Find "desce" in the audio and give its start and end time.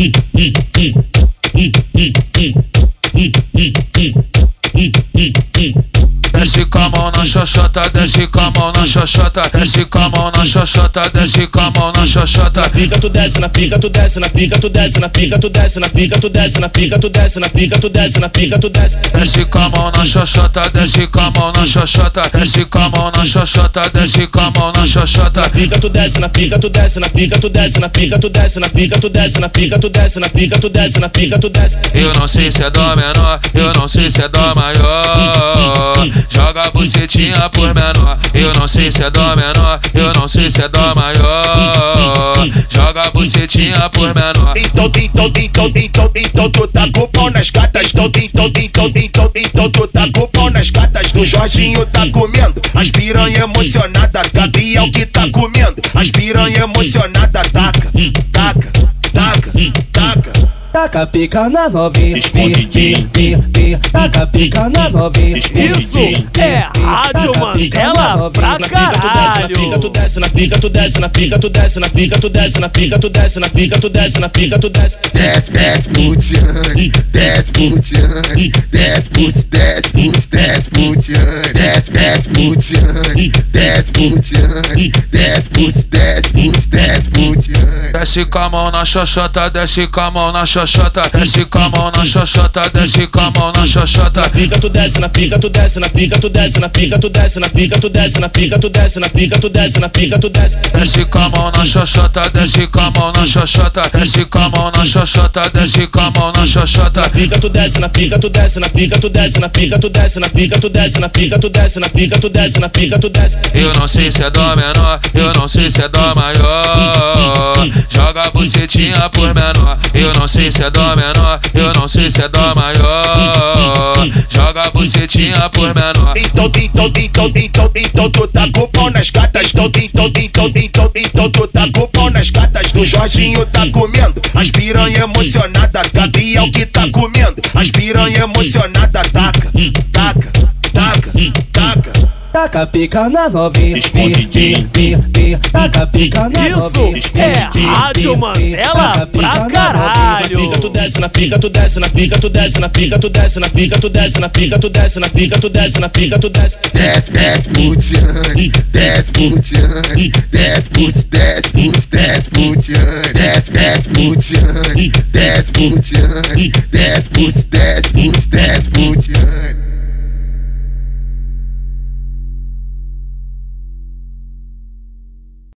6.40-6.64, 7.92-8.26, 9.52-9.84, 11.12-11.46, 13.10-13.38, 13.90-14.18, 14.70-14.98, 15.50-15.78, 16.30-16.58, 17.10-17.40, 17.90-18.18, 18.70-18.96, 19.12-19.44, 20.70-21.06, 22.32-22.64, 23.92-24.26, 25.90-26.20, 26.70-27.00, 27.50-27.78, 28.30-28.60, 29.10-29.40, 29.90-30.18, 30.70-30.98, 31.50-31.76, 69.10-69.40, 69.90-70.20, 70.68-71.00, 71.50-71.80, 72.28-72.60, 73.08-73.40, 73.88-74.20, 74.70-74.96, 75.12-75.50, 75.50-75.88, 77.12-77.52, 78.70-79.08, 79.50-79.90, 80.30-80.70, 81.52-81.90, 81.90-82.28, 83.52-83.92, 85.10-85.48, 85.90-86.32, 86.68-87.10, 88.00-88.24, 89.50-89.86, 91.12-91.44, 92.72-93.06, 94.70-94.98, 95.50-95.78, 96.30-96.58, 97.10-97.38, 97.90-98.18, 98.70-99.00, 99.50-99.78, 100.30-100.56, 100.56-101.04, 102.30-102.66, 103.92-104.24, 105.52-105.86, 107.50-107.80, 108.30-108.60, 109.10-109.38, 109.90-110.18, 110.70-110.98, 111.50-111.78, 112.30-112.60, 113.10-113.36, 150.70-151.00, 151.50-151.80, 152.28-152.60, 153.10-153.40, 153.88-154.20, 154.70-155.00, 155.48-155.80, 156.30-156.56, 156.72-157.10, 157.10-157.48, 158.72-159.12, 160.30-160.68, 161.10-161.50, 161.90-162.30, 163.12-163.50, 163.50-163.88, 165.12-165.52, 166.70-167.08, 167.50-167.92, 168.28-168.70